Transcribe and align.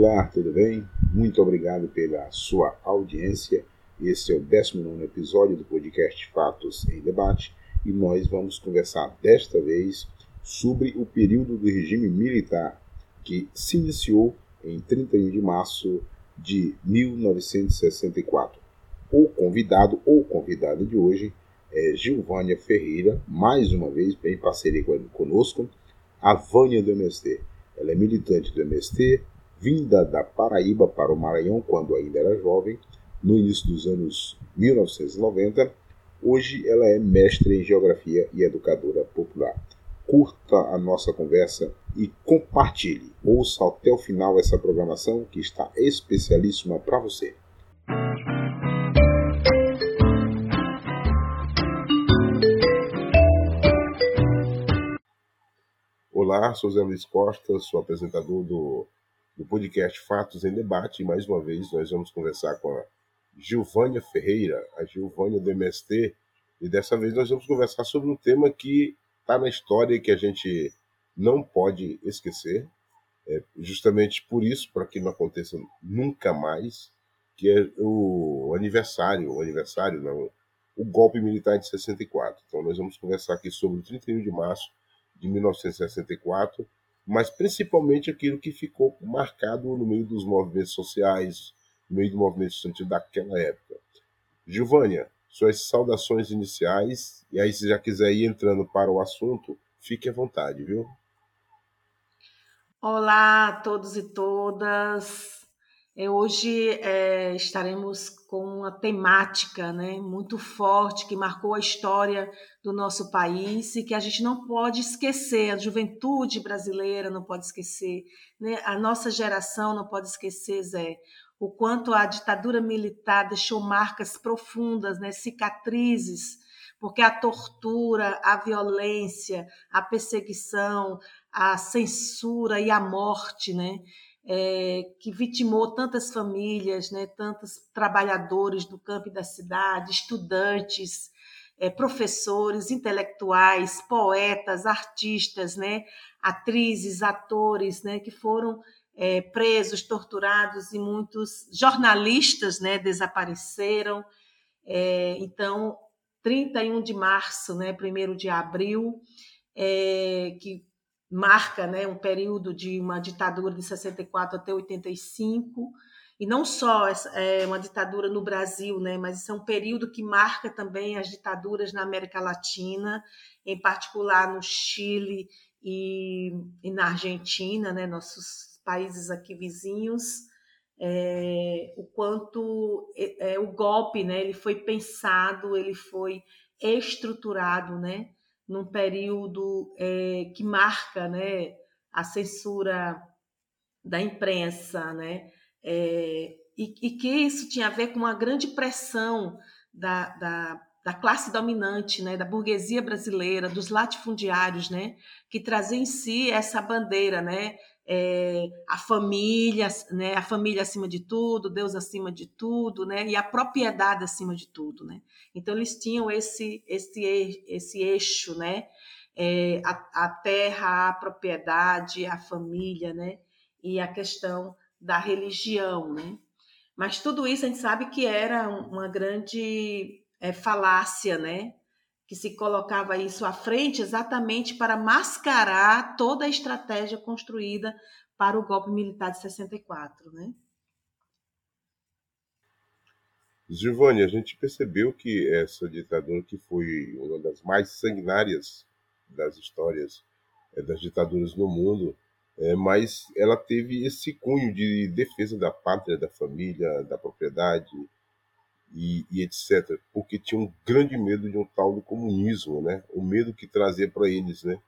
Olá, 0.00 0.28
tudo 0.28 0.52
bem? 0.52 0.86
Muito 1.12 1.42
obrigado 1.42 1.88
pela 1.88 2.30
sua 2.30 2.78
audiência. 2.84 3.64
Esse 4.00 4.32
é 4.32 4.36
o 4.36 4.40
19 4.40 5.02
episódio 5.02 5.56
do 5.56 5.64
podcast 5.64 6.30
Fatos 6.32 6.88
em 6.88 7.00
Debate 7.00 7.52
e 7.84 7.90
nós 7.90 8.28
vamos 8.28 8.60
conversar 8.60 9.18
desta 9.20 9.60
vez 9.60 10.06
sobre 10.40 10.94
o 10.96 11.04
período 11.04 11.56
do 11.56 11.66
regime 11.66 12.08
militar 12.08 12.80
que 13.24 13.48
se 13.52 13.76
iniciou 13.76 14.36
em 14.62 14.78
31 14.78 15.30
de 15.30 15.42
março 15.42 16.00
de 16.38 16.76
1964. 16.84 18.60
O 19.10 19.26
convidado 19.30 20.00
ou 20.06 20.22
convidada 20.22 20.84
de 20.84 20.96
hoje 20.96 21.32
é 21.72 21.96
Gilvânia 21.96 22.56
Ferreira, 22.56 23.20
mais 23.26 23.72
uma 23.72 23.90
vez 23.90 24.16
em 24.24 24.38
parceria 24.38 24.84
conosco, 25.12 25.68
a 26.22 26.34
Vânia 26.34 26.80
do 26.84 26.92
MST. 26.92 27.40
Ela 27.76 27.90
é 27.90 27.94
militante 27.96 28.54
do 28.54 28.62
MST, 28.62 29.22
vinda 29.60 30.04
da 30.04 30.22
Paraíba 30.22 30.86
para 30.86 31.12
o 31.12 31.16
Maranhão 31.16 31.60
quando 31.60 31.94
ainda 31.94 32.20
era 32.20 32.36
jovem, 32.36 32.78
no 33.22 33.36
início 33.36 33.66
dos 33.66 33.86
anos 33.86 34.38
1990. 34.56 35.72
Hoje 36.22 36.68
ela 36.68 36.86
é 36.86 36.98
mestre 36.98 37.60
em 37.60 37.64
Geografia 37.64 38.28
e 38.32 38.42
educadora 38.42 39.04
popular. 39.04 39.54
Curta 40.06 40.56
a 40.56 40.78
nossa 40.78 41.12
conversa 41.12 41.72
e 41.96 42.08
compartilhe. 42.24 43.12
Ouça 43.22 43.66
até 43.66 43.90
o 43.92 43.98
final 43.98 44.38
essa 44.38 44.58
programação 44.58 45.26
que 45.30 45.40
está 45.40 45.70
especialíssima 45.76 46.78
para 46.78 46.98
você. 46.98 47.34
Olá, 56.12 56.52
sou 56.54 56.70
Zé 56.70 56.82
Luiz 56.82 57.04
Costa, 57.04 57.58
sou 57.60 57.80
apresentador 57.80 58.42
do 58.44 58.86
do 59.38 59.46
podcast 59.46 60.00
Fatos 60.00 60.44
em 60.44 60.52
Debate. 60.52 61.02
E 61.02 61.06
mais 61.06 61.28
uma 61.28 61.40
vez 61.40 61.72
nós 61.72 61.92
vamos 61.92 62.10
conversar 62.10 62.56
com 62.56 62.72
a 62.72 62.84
Gilvânia 63.36 64.02
Ferreira, 64.02 64.60
a 64.76 64.84
Gilvânia 64.84 65.40
do 65.40 65.48
MST, 65.48 66.12
e 66.60 66.68
dessa 66.68 66.98
vez 66.98 67.14
nós 67.14 67.30
vamos 67.30 67.46
conversar 67.46 67.84
sobre 67.84 68.10
um 68.10 68.16
tema 68.16 68.50
que 68.50 68.96
está 69.20 69.38
na 69.38 69.48
história 69.48 69.94
e 69.94 70.00
que 70.00 70.10
a 70.10 70.16
gente 70.16 70.72
não 71.16 71.40
pode 71.40 72.00
esquecer, 72.02 72.68
é 73.28 73.44
justamente 73.56 74.26
por 74.28 74.42
isso, 74.42 74.72
para 74.72 74.84
que 74.84 74.98
não 74.98 75.12
aconteça 75.12 75.56
nunca 75.80 76.32
mais, 76.32 76.90
que 77.36 77.48
é 77.48 77.70
o 77.78 78.54
aniversário, 78.56 79.32
o 79.32 79.40
aniversário 79.40 80.02
não, 80.02 80.28
o 80.76 80.84
golpe 80.84 81.20
militar 81.20 81.58
de 81.58 81.68
64. 81.68 82.42
Então 82.48 82.60
nós 82.64 82.76
vamos 82.76 82.96
conversar 82.96 83.34
aqui 83.34 83.52
sobre 83.52 83.78
o 83.78 83.82
31 83.84 84.20
de 84.20 84.30
março 84.32 84.68
de 85.14 85.28
1964, 85.28 86.68
mas 87.08 87.30
principalmente 87.30 88.10
aquilo 88.10 88.38
que 88.38 88.52
ficou 88.52 88.94
marcado 89.00 89.74
no 89.74 89.86
meio 89.86 90.04
dos 90.04 90.26
movimentos 90.26 90.74
sociais, 90.74 91.54
no 91.88 91.96
meio 91.96 92.10
do 92.10 92.18
movimento 92.18 92.50
estudantil 92.50 92.86
daquela 92.86 93.40
época. 93.40 93.76
Gilvânia, 94.46 95.10
suas 95.26 95.66
saudações 95.66 96.30
iniciais, 96.30 97.24
e 97.32 97.40
aí 97.40 97.50
se 97.50 97.66
já 97.66 97.78
quiser 97.78 98.12
ir 98.12 98.26
entrando 98.26 98.66
para 98.66 98.90
o 98.90 99.00
assunto, 99.00 99.58
fique 99.80 100.06
à 100.06 100.12
vontade, 100.12 100.62
viu? 100.62 100.86
Olá 102.82 103.48
a 103.48 103.60
todos 103.62 103.96
e 103.96 104.02
todas. 104.12 105.46
É, 105.96 106.10
hoje 106.10 106.68
é, 106.82 107.34
estaremos 107.34 108.17
com 108.28 108.44
uma 108.44 108.70
temática 108.70 109.72
né, 109.72 109.98
muito 109.98 110.36
forte 110.36 111.06
que 111.06 111.16
marcou 111.16 111.54
a 111.54 111.58
história 111.58 112.30
do 112.62 112.74
nosso 112.74 113.10
país 113.10 113.74
e 113.74 113.82
que 113.82 113.94
a 113.94 113.98
gente 113.98 114.22
não 114.22 114.46
pode 114.46 114.80
esquecer, 114.80 115.50
a 115.50 115.56
juventude 115.56 116.38
brasileira 116.38 117.08
não 117.08 117.24
pode 117.24 117.46
esquecer, 117.46 118.04
né, 118.38 118.60
a 118.66 118.78
nossa 118.78 119.10
geração 119.10 119.74
não 119.74 119.88
pode 119.88 120.08
esquecer, 120.08 120.62
Zé, 120.62 120.96
o 121.40 121.50
quanto 121.50 121.94
a 121.94 122.04
ditadura 122.04 122.60
militar 122.60 123.30
deixou 123.30 123.62
marcas 123.62 124.18
profundas, 124.18 125.00
né, 125.00 125.10
cicatrizes, 125.10 126.36
porque 126.78 127.00
a 127.00 127.10
tortura, 127.10 128.20
a 128.22 128.36
violência, 128.36 129.46
a 129.72 129.80
perseguição, 129.80 130.98
a 131.32 131.56
censura 131.56 132.60
e 132.60 132.70
a 132.70 132.78
morte, 132.78 133.54
né, 133.54 133.78
é, 134.24 134.82
que 135.00 135.10
vitimou 135.10 135.74
tantas 135.74 136.12
famílias, 136.12 136.90
né, 136.90 137.06
tantos 137.06 137.52
trabalhadores 137.72 138.64
do 138.64 138.78
campo 138.78 139.08
e 139.08 139.12
da 139.12 139.22
cidade, 139.22 139.90
estudantes, 139.90 141.10
é, 141.58 141.70
professores, 141.70 142.70
intelectuais, 142.70 143.82
poetas, 143.88 144.66
artistas, 144.66 145.56
né, 145.56 145.84
atrizes, 146.22 147.02
atores, 147.02 147.82
né, 147.82 147.98
que 147.98 148.10
foram 148.10 148.60
é, 148.94 149.20
presos, 149.20 149.82
torturados 149.82 150.72
e 150.72 150.78
muitos 150.78 151.48
jornalistas, 151.52 152.60
né, 152.60 152.78
desapareceram. 152.78 154.04
É, 154.66 155.16
então, 155.20 155.78
31 156.22 156.82
de 156.82 156.92
março, 156.92 157.54
né, 157.54 157.72
1 157.72 158.16
de 158.16 158.28
abril, 158.28 159.00
é, 159.54 160.36
que 160.40 160.67
marca 161.10 161.66
né, 161.66 161.86
um 161.86 161.96
período 161.96 162.52
de 162.52 162.80
uma 162.80 162.98
ditadura 162.98 163.54
de 163.54 163.62
64 163.62 164.36
até 164.36 164.52
85, 164.52 165.72
e 166.20 166.26
não 166.26 166.44
só 166.44 166.88
é 167.14 167.46
uma 167.46 167.58
ditadura 167.58 168.08
no 168.08 168.22
Brasil, 168.22 168.80
né, 168.80 168.98
mas 168.98 169.22
isso 169.22 169.30
é 169.30 169.34
um 169.34 169.44
período 169.44 169.90
que 169.90 170.02
marca 170.02 170.50
também 170.50 170.98
as 170.98 171.08
ditaduras 171.08 171.72
na 171.72 171.82
América 171.82 172.20
Latina, 172.20 173.02
em 173.46 173.58
particular 173.60 174.34
no 174.34 174.42
Chile 174.42 175.28
e, 175.62 176.32
e 176.62 176.70
na 176.72 176.88
Argentina, 176.88 177.72
né, 177.72 177.86
nossos 177.86 178.60
países 178.64 179.10
aqui 179.10 179.34
vizinhos, 179.34 180.28
é, 180.80 181.72
o 181.76 181.84
quanto 181.84 182.92
é, 182.96 183.38
o 183.38 183.52
golpe, 183.52 184.04
né, 184.04 184.20
ele 184.20 184.34
foi 184.34 184.56
pensado, 184.56 185.56
ele 185.56 185.74
foi 185.74 186.22
estruturado, 186.60 187.78
né, 187.78 188.10
num 188.48 188.64
período 188.64 189.74
é, 189.78 190.32
que 190.34 190.42
marca 190.42 191.06
né, 191.06 191.54
a 191.92 192.02
censura 192.02 193.00
da 193.84 194.00
imprensa, 194.00 194.92
né? 194.94 195.30
É, 195.62 196.34
e, 196.56 196.74
e, 196.82 196.90
que 196.96 197.08
isso 197.08 197.48
tinha 197.48 197.66
a 197.66 197.70
ver 197.70 197.88
com 197.88 197.98
uma 197.98 198.14
grande 198.14 198.48
pressão 198.48 199.38
da, 199.72 200.08
da, 200.16 200.60
da, 200.84 200.94
classe 200.94 201.32
dominante, 201.32 202.02
né, 202.02 202.16
da 202.16 202.24
burguesia 202.24 202.82
brasileira, 202.82 203.48
dos 203.48 203.68
latifundiários, 203.68 204.70
né, 204.70 204.96
que 205.30 205.40
trazia 205.40 205.78
em 205.78 205.86
si 205.86 206.30
essa 206.30 206.60
bandeira, 206.60 207.22
né, 207.22 207.56
é, 207.90 208.50
a 208.68 208.76
família, 208.76 209.66
né, 209.90 210.14
a 210.14 210.20
família 210.20 210.60
acima 210.60 210.86
de 210.86 211.00
tudo, 211.00 211.48
Deus 211.48 211.74
acima 211.74 212.12
de 212.12 212.26
tudo, 212.26 212.84
né, 212.84 213.06
e 213.06 213.16
a 213.16 213.22
propriedade 213.22 214.04
acima 214.04 214.34
de 214.36 214.46
tudo, 214.46 214.84
né. 214.84 215.00
Então 215.34 215.56
eles 215.56 215.78
tinham 215.78 216.10
esse 216.10 216.62
esse 216.66 217.42
esse 217.48 217.82
eixo, 217.82 218.36
né, 218.36 218.68
é, 219.16 219.62
a, 219.64 220.04
a, 220.04 220.08
terra, 220.10 220.90
a 220.90 220.92
propriedade, 220.92 222.04
a 222.04 222.18
família, 222.18 222.92
né, 222.92 223.18
e 223.64 223.80
a 223.80 223.88
questão 223.88 224.54
da 224.78 224.98
religião, 224.98 225.94
né. 225.94 226.18
Mas 226.76 227.00
tudo 227.00 227.26
isso 227.26 227.46
a 227.46 227.48
gente 227.48 227.58
sabe 227.58 227.86
que 227.86 228.04
era 228.04 228.50
uma 228.50 228.86
grande 228.86 230.04
é, 230.20 230.30
falácia, 230.30 231.16
né, 231.16 231.54
que 232.08 232.16
se 232.16 232.34
colocava 232.34 232.96
isso 232.96 233.26
à 233.26 233.34
frente 233.34 233.82
exatamente 233.82 234.54
para 234.54 234.78
mascarar 234.78 235.94
toda 235.94 236.24
a 236.24 236.28
estratégia 236.28 236.96
construída 236.96 237.78
para 238.16 238.38
o 238.38 238.46
golpe 238.46 238.70
militar 238.70 239.10
de 239.10 239.20
64, 239.20 240.10
né? 240.10 240.32
Giovanni, 243.46 244.02
a 244.02 244.08
gente 244.08 244.36
percebeu 244.38 244.92
que 244.92 245.28
essa 245.34 245.68
ditadura 245.68 246.22
que 246.22 246.38
foi 246.38 246.96
uma 246.96 247.18
das 247.18 247.42
mais 247.42 247.72
sanguinárias 247.72 248.66
das 249.06 249.36
histórias 249.36 250.02
é, 250.56 250.62
das 250.62 250.80
ditaduras 250.80 251.34
no 251.36 251.46
mundo, 251.46 251.96
é, 252.38 252.54
mas 252.54 253.04
ela 253.16 253.36
teve 253.36 253.86
esse 253.86 254.14
cunho 254.14 254.54
de 254.54 254.88
defesa 254.88 255.38
da 255.38 255.50
pátria, 255.50 255.98
da 255.98 256.08
família, 256.08 256.82
da 256.84 256.96
propriedade, 256.96 257.70
e, 258.72 259.06
e, 259.10 259.22
etc. 259.22 259.78
Porque 259.92 260.18
tinha 260.18 260.40
um 260.40 260.52
grande 260.66 260.96
medo 260.96 261.30
de 261.30 261.36
um 261.36 261.44
tal 261.44 261.74
do 261.74 261.82
comunismo, 261.82 262.62
né? 262.62 262.82
O 262.90 263.02
medo 263.02 263.34
que 263.34 263.46
trazia 263.46 263.90
para 263.90 264.08
eles, 264.08 264.42
né? 264.44 264.58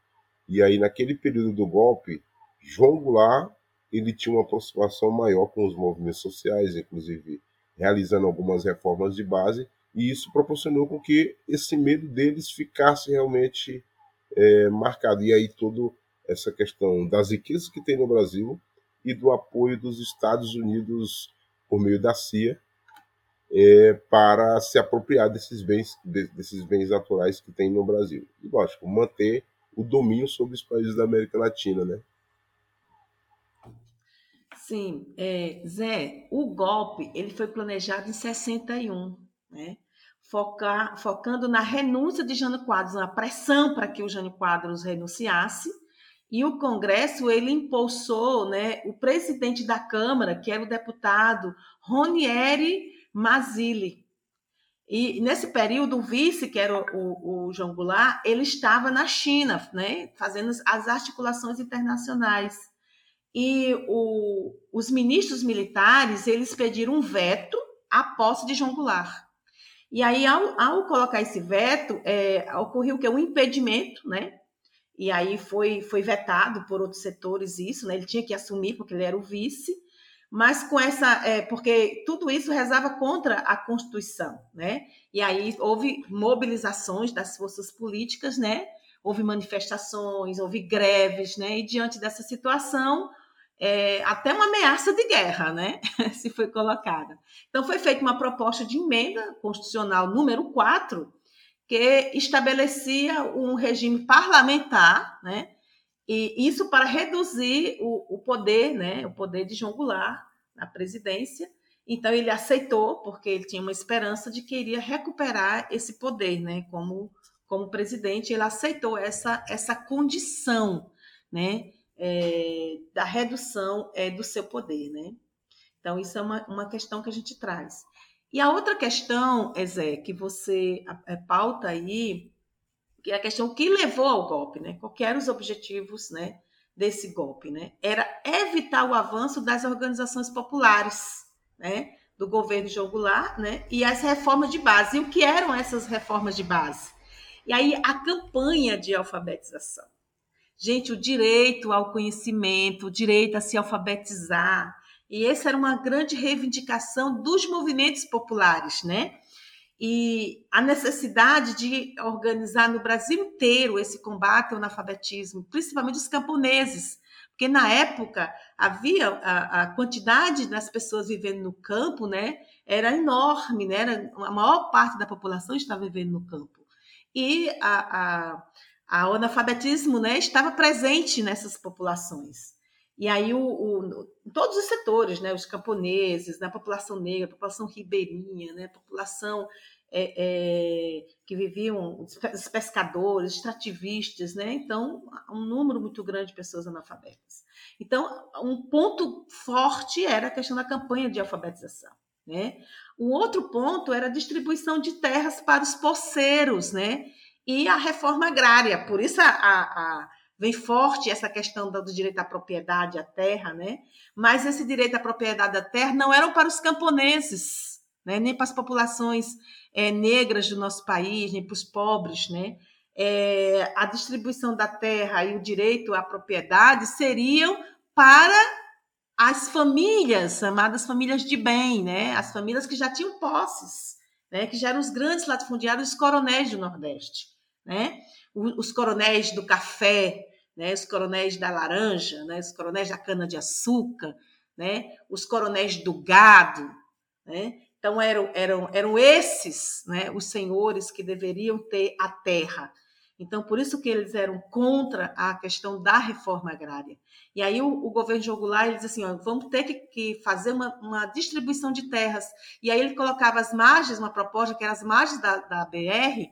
E 0.49 0.63
aí 0.63 0.79
naquele 0.79 1.15
período 1.15 1.53
do 1.53 1.67
golpe, 1.67 2.23
João 2.61 2.99
Goulart 2.99 3.53
ele 3.93 4.13
tinha 4.13 4.35
uma 4.35 4.43
aproximação 4.43 5.11
maior 5.11 5.47
com 5.47 5.67
os 5.67 5.77
movimentos 5.77 6.21
sociais, 6.21 6.77
inclusive 6.77 7.43
realizando 7.77 8.27
algumas 8.27 8.65
reformas 8.65 9.17
de 9.17 9.25
base, 9.25 9.67
e 9.95 10.11
isso 10.11 10.31
proporcionou 10.33 10.87
com 10.87 11.01
que 11.01 11.37
esse 11.49 11.77
medo 11.77 12.09
deles 12.09 12.51
ficasse 12.51 13.11
realmente 13.11 13.85
é, 14.37 14.69
marcado. 14.69 15.23
E 15.23 15.33
aí 15.33 15.49
toda 15.49 15.93
essa 16.29 16.53
questão 16.53 17.09
das 17.09 17.31
riquezas 17.31 17.69
que 17.69 17.83
tem 17.83 17.97
no 17.97 18.07
Brasil 18.07 18.61
e 19.05 19.15
do 19.15 19.33
apoio 19.33 19.81
dos 19.81 19.99
Estados 19.99 20.55
Unidos 20.55 21.35
por 21.69 21.81
meio 21.81 22.01
da 22.01 22.15
CIA 22.15 22.61
é, 23.53 23.95
para 24.09 24.61
se 24.61 24.79
apropriar 24.79 25.29
desses 25.29 25.63
bens, 25.63 25.99
de, 26.05 26.29
desses 26.29 26.65
bens 26.65 26.91
naturais 26.91 27.41
que 27.41 27.51
tem 27.51 27.71
no 27.71 27.85
Brasil. 27.85 28.27
E, 28.43 28.49
lógico, 28.49 28.89
manter 28.89 29.45
o 29.77 29.83
domínio 29.83 30.29
sobre 30.29 30.55
os 30.55 30.63
países 30.63 30.95
da 30.95 31.05
América 31.05 31.39
Latina, 31.39 31.85
né? 31.85 32.01
Sim, 34.57 35.13
é, 35.17 35.63
Zé, 35.67 36.29
o 36.31 36.47
golpe 36.47 37.11
ele 37.13 37.31
foi 37.31 37.49
planejado 37.49 38.09
em 38.09 38.13
61, 38.13 39.17
né? 39.51 39.77
Focar, 40.23 40.97
focando 40.97 41.49
na 41.49 41.61
renúncia 41.61 42.25
de 42.25 42.35
Jânio 42.35 42.65
Quadros, 42.65 42.95
na 42.95 43.09
pressão 43.09 43.75
para 43.75 43.89
que 43.89 44.01
o 44.01 44.09
Jânio 44.09 44.31
Quadros 44.31 44.85
renunciasse, 44.85 45.69
e 46.31 46.45
o 46.45 46.59
Congresso 46.59 47.29
ele 47.29 47.51
impulsou, 47.51 48.49
né, 48.49 48.81
o 48.85 48.93
presidente 48.93 49.67
da 49.67 49.81
Câmara, 49.81 50.39
que 50.39 50.53
era 50.53 50.63
o 50.63 50.69
deputado 50.69 51.53
Ronieri 51.81 53.00
Mazzilli. 53.13 54.05
E 54.89 55.21
nesse 55.21 55.49
período, 55.49 55.99
o 55.99 56.03
vice, 56.03 56.49
que 56.49 56.59
era 56.59 56.85
o, 56.97 57.47
o, 57.47 57.53
João 57.53 57.75
Goulart, 57.75 58.21
ele 58.25 58.43
estava 58.43 58.91
na 58.91 59.07
China, 59.07 59.69
né, 59.73 60.09
fazendo 60.17 60.51
as 60.67 60.89
articulações 60.89 61.61
internacionais 61.61 62.59
e 63.35 63.73
o, 63.89 64.53
os 64.73 64.91
ministros 64.91 65.43
militares 65.43 66.27
eles 66.27 66.55
pediram 66.55 66.95
um 66.95 67.01
veto 67.01 67.57
à 67.89 68.03
posse 68.03 68.47
de 68.47 68.55
João 68.55 68.75
Goulart. 68.75 69.25
E 69.93 70.03
aí, 70.03 70.25
ao, 70.27 70.61
ao 70.61 70.87
colocar 70.87 71.21
esse 71.21 71.41
veto, 71.41 72.01
é, 72.05 72.47
ocorreu 72.57 72.99
que 72.99 73.09
um 73.09 73.19
impedimento, 73.19 74.09
né? 74.09 74.39
E 74.97 75.11
aí 75.11 75.39
foi, 75.39 75.81
foi 75.81 76.03
vetado 76.03 76.65
por 76.67 76.81
outros 76.81 77.03
setores 77.03 77.59
isso, 77.59 77.87
né? 77.87 77.97
Ele 77.97 78.07
tinha 78.07 78.25
que 78.25 78.35
assumir 78.35 78.75
porque 78.75 78.95
ele 78.95 79.03
era 79.03 79.17
o 79.17 79.23
vice, 79.23 79.73
mas 80.31 80.63
com 80.63 80.79
essa, 80.79 81.27
é, 81.27 81.43
porque 81.43 82.05
tudo 82.07 82.31
isso 82.31 82.53
rezava 82.53 82.91
contra 82.91 83.37
a 83.41 83.57
Constituição, 83.57 84.41
né? 84.55 84.87
E 85.13 85.21
aí 85.21 85.57
houve 85.59 86.05
mobilizações 86.09 87.11
das 87.11 87.37
forças 87.37 87.73
políticas, 87.73 88.39
né? 88.39 88.67
Houve 89.03 89.25
manifestações, 89.25 90.39
houve 90.39 90.61
greves, 90.61 91.37
né? 91.37 91.59
E 91.59 91.67
diante 91.67 91.99
dessa 91.99 92.23
situação, 92.23 93.11
é, 93.59 94.03
até 94.05 94.33
uma 94.33 94.47
ameaça 94.47 94.95
de 94.95 95.09
guerra, 95.09 95.53
né? 95.53 95.81
Se 96.15 96.31
foi 96.31 96.47
colocada. 96.47 97.19
Então, 97.49 97.65
foi 97.65 97.81
feita 97.81 98.01
uma 98.01 98.17
proposta 98.17 98.65
de 98.65 98.79
emenda 98.79 99.35
constitucional 99.43 100.07
número 100.07 100.53
4, 100.53 101.13
que 101.67 102.11
estabelecia 102.15 103.25
um 103.25 103.55
regime 103.55 104.07
parlamentar, 104.07 105.19
né? 105.25 105.49
E 106.13 106.49
isso 106.49 106.69
para 106.69 106.85
reduzir 106.85 107.79
o, 107.81 108.17
o 108.17 108.19
poder, 108.19 108.75
né? 108.75 109.07
O 109.07 109.13
poder 109.13 109.45
de 109.45 109.55
João 109.55 109.75
Goulart 109.75 110.21
na 110.57 110.67
presidência. 110.67 111.49
Então, 111.87 112.13
ele 112.13 112.31
aceitou, 112.31 112.97
porque 113.03 113.29
ele 113.29 113.45
tinha 113.45 113.63
uma 113.63 113.71
esperança 113.71 114.31
de 114.31 114.43
que 114.43 114.57
iria 114.57 114.81
recuperar 114.81 115.69
esse 115.71 115.99
poder, 115.99 116.41
né? 116.41 116.67
Como, 116.71 117.13
como 117.47 117.71
presidente, 117.71 118.33
ele 118.33 118.43
aceitou 118.43 118.99
essa, 118.99 119.45
essa 119.49 119.77
condição, 119.77 120.91
né? 121.31 121.71
é, 122.01 122.79
da 122.95 123.05
redução 123.05 123.93
é, 123.95 124.11
do 124.11 124.25
seu 124.25 124.43
poder, 124.43 124.91
né? 124.91 125.13
Então, 125.79 125.99
isso 125.99 126.17
é 126.17 126.23
uma, 126.23 126.45
uma 126.47 126.69
questão 126.69 127.03
que 127.03 127.11
a 127.11 127.13
gente 127.13 127.39
traz. 127.39 127.85
E 128.33 128.41
a 128.41 128.51
outra 128.51 128.75
questão, 128.75 129.53
Zé, 129.67 129.99
que 129.99 130.13
você 130.13 130.83
é, 131.07 131.17
pauta 131.17 131.69
aí, 131.69 132.33
a 133.11 133.19
questão 133.19 133.55
que 133.55 133.69
levou 133.69 134.07
ao 134.07 134.29
golpe, 134.29 134.61
né? 134.61 134.79
Quais 134.81 135.01
eram 135.01 135.19
os 135.19 135.29
objetivos, 135.29 136.11
né, 136.11 136.41
desse 136.77 137.13
golpe, 137.13 137.51
né? 137.51 137.73
Era 137.83 138.09
evitar 138.25 138.85
o 138.85 138.95
avanço 138.95 139.41
das 139.41 139.65
organizações 139.65 140.31
populares, 140.31 141.27
né? 141.59 141.95
Do 142.17 142.29
governo 142.29 142.69
João 142.69 142.91
Goulart, 142.91 143.39
né? 143.39 143.67
E 143.71 143.85
as 143.85 144.01
reformas 144.01 144.51
de 144.51 144.59
base. 144.59 144.97
E 144.97 145.01
o 145.01 145.09
que 145.09 145.23
eram 145.23 145.55
essas 145.55 145.87
reformas 145.87 146.35
de 146.35 146.43
base? 146.43 146.91
E 147.47 147.53
aí 147.53 147.75
a 147.85 147.95
campanha 147.95 148.79
de 148.79 148.95
alfabetização. 148.95 149.85
Gente, 150.57 150.93
o 150.93 150.97
direito 150.97 151.73
ao 151.73 151.93
conhecimento, 151.93 152.87
o 152.87 152.91
direito 152.91 153.37
a 153.37 153.41
se 153.41 153.57
alfabetizar. 153.57 154.77
E 155.09 155.27
essa 155.27 155.49
era 155.49 155.57
uma 155.57 155.77
grande 155.77 156.15
reivindicação 156.15 157.23
dos 157.23 157.49
movimentos 157.49 158.05
populares, 158.05 158.83
né? 158.85 159.20
E 159.81 160.45
a 160.51 160.61
necessidade 160.61 161.57
de 161.57 161.95
organizar 162.03 162.69
no 162.69 162.83
Brasil 162.83 163.25
inteiro 163.25 163.79
esse 163.79 164.03
combate 164.03 164.53
ao 164.53 164.59
analfabetismo, 164.59 165.45
principalmente 165.45 165.97
os 165.97 166.09
camponeses, 166.09 166.99
porque 167.31 167.49
na 167.49 167.73
época 167.73 168.31
havia 168.59 169.09
a, 169.09 169.63
a, 169.63 169.67
quantidade 169.75 170.47
das 170.47 170.69
pessoas 170.69 171.09
vivendo 171.09 171.43
no 171.43 171.53
campo, 171.55 172.07
né, 172.07 172.37
era 172.67 172.95
enorme, 172.95 173.67
né, 173.67 173.77
era, 173.77 174.11
a 174.17 174.31
maior 174.31 174.71
parte 174.71 174.99
da 174.99 175.07
população 175.07 175.57
estava 175.57 175.87
vivendo 175.87 176.13
no 176.13 176.27
campo. 176.27 176.61
E 177.15 177.49
a, 177.63 178.35
a 178.35 178.43
a, 178.91 179.09
o 179.09 179.15
analfabetismo 179.15 180.01
né, 180.01 180.19
estava 180.19 180.51
presente 180.51 181.23
nessas 181.23 181.57
populações. 181.57 182.59
E 183.01 183.09
aí, 183.09 183.33
o, 183.33 183.41
o, 183.41 184.05
todos 184.31 184.59
os 184.59 184.67
setores, 184.67 185.21
né, 185.21 185.33
os 185.33 185.47
camponeses, 185.47 186.41
a 186.43 186.51
população 186.51 187.01
negra, 187.01 187.25
a 187.25 187.31
população 187.31 187.67
ribeirinha, 187.67 188.53
né, 188.53 188.67
a 188.67 188.69
população 188.69 189.49
é, 189.91 190.15
é, 190.17 191.07
que 191.25 191.35
viviam, 191.35 191.99
os 192.03 192.19
pescadores, 192.49 193.33
extrativistas, 193.33 194.35
né? 194.35 194.53
Então, 194.53 195.03
um 195.31 195.41
número 195.41 195.81
muito 195.81 196.05
grande 196.05 196.29
de 196.29 196.35
pessoas 196.35 196.67
analfabetas. 196.67 197.43
Então, 197.81 198.07
um 198.37 198.63
ponto 198.69 199.27
forte 199.31 200.05
era 200.05 200.27
a 200.27 200.31
questão 200.31 200.55
da 200.55 200.63
campanha 200.63 201.11
de 201.11 201.19
alfabetização, 201.19 201.91
né? 202.27 202.59
O 202.99 203.09
outro 203.09 203.49
ponto 203.49 203.95
era 203.95 204.07
a 204.07 204.11
distribuição 204.11 204.79
de 204.79 204.93
terras 205.01 205.41
para 205.41 205.63
os 205.63 205.75
poceiros, 205.75 206.71
né? 206.71 207.07
e 207.47 207.69
a 207.69 207.77
reforma 207.77 208.29
agrária. 208.29 208.87
Por 208.87 209.01
isso 209.01 209.21
a, 209.21 209.25
a, 209.25 209.63
a, 209.63 210.11
vem 210.41 210.55
forte 210.55 211.11
essa 211.11 211.29
questão 211.29 211.71
do 211.71 211.85
direito 211.93 212.19
à 212.19 212.25
propriedade 212.25 212.99
à 212.99 213.05
terra, 213.05 213.53
né? 213.53 213.81
Mas 214.17 214.47
esse 214.47 214.67
direito 214.67 214.95
à 214.95 214.99
propriedade 214.99 215.53
da 215.53 215.63
terra 215.63 215.93
não 215.93 216.13
era 216.13 216.31
para 216.31 216.49
os 216.49 216.59
camponeses, 216.59 217.81
né? 218.03 218.19
nem 218.19 218.35
para 218.35 218.45
as 218.45 218.53
populações 218.53 219.27
é, 219.75 219.91
negras 219.91 220.49
do 220.49 220.57
nosso 220.57 220.87
país, 220.87 221.31
nem 221.31 221.47
para 221.47 221.53
os 221.53 221.63
pobres, 221.63 222.31
né? 222.31 222.57
É, 222.97 223.71
a 223.77 223.85
distribuição 223.85 224.57
da 224.57 224.67
terra 224.67 225.25
e 225.27 225.37
o 225.37 225.43
direito 225.43 225.93
à 225.93 226.03
propriedade 226.03 226.87
seriam 226.87 227.63
para 227.95 228.61
as 229.19 229.51
famílias, 229.51 230.39
chamadas 230.39 230.87
famílias 230.87 231.23
de 231.23 231.37
bem, 231.37 231.85
né? 231.85 232.17
As 232.17 232.33
famílias 232.33 232.67
que 232.67 232.75
já 232.75 232.91
tinham 232.91 233.19
posses, 233.19 233.97
né? 234.33 234.47
Que 234.47 234.57
já 234.57 234.71
eram 234.71 234.81
os 234.81 234.89
grandes 234.89 235.27
latifundiários, 235.27 235.91
os 235.91 235.95
coronéis 235.95 236.51
do 236.51 236.57
Nordeste 236.57 237.39
né? 237.65 238.01
Os 238.35 238.73
coronéis 238.73 239.33
do 239.33 239.45
café, 239.45 240.27
né? 240.61 240.75
Os 240.75 240.85
coronéis 240.85 241.39
da 241.39 241.51
laranja, 241.51 242.23
né? 242.27 242.39
Os 242.39 242.53
coronéis 242.53 242.91
da 242.91 242.99
cana 242.99 243.27
de 243.27 243.35
açúcar, 243.35 244.15
né? 244.55 244.95
Os 245.09 245.25
coronéis 245.25 245.83
do 245.83 245.95
gado, 246.03 246.71
né? 247.25 247.55
Então 247.79 247.99
eram 247.99 248.31
eram 248.35 248.69
eram 248.71 248.99
esses, 248.99 249.83
né? 249.87 250.11
Os 250.11 250.27
senhores 250.27 250.91
que 250.91 251.03
deveriam 251.03 251.57
ter 251.57 251.97
a 251.99 252.11
terra. 252.11 252.71
Então, 253.19 253.43
por 253.43 253.59
isso 253.59 253.81
que 253.81 253.89
eles 253.89 254.15
eram 254.15 254.39
contra 254.51 255.15
a 255.17 255.35
questão 255.35 255.83
da 255.83 255.99
reforma 255.99 256.53
agrária. 256.53 256.99
E 257.37 257.43
aí 257.43 257.61
o, 257.61 257.69
o 257.69 257.91
governo 257.91 258.23
Jogular 258.23 258.67
ele 258.67 258.77
diz 258.77 258.87
assim, 258.87 259.05
ó, 259.05 259.15
vamos 259.15 259.51
ter 259.51 259.63
que, 259.65 259.75
que 259.75 260.23
fazer 260.25 260.53
uma, 260.53 260.75
uma, 260.81 261.05
distribuição 261.05 261.71
de 261.71 261.91
terras. 261.91 262.27
E 262.63 262.71
aí 262.71 262.81
ele 262.81 262.95
colocava 262.95 263.39
as 263.39 263.53
margens, 263.53 263.99
uma 263.99 264.11
proposta 264.11 264.55
que 264.55 264.65
era 264.65 264.73
as 264.73 264.83
margens 264.83 265.21
da, 265.21 265.37
da 265.37 265.65
BR, 265.67 266.31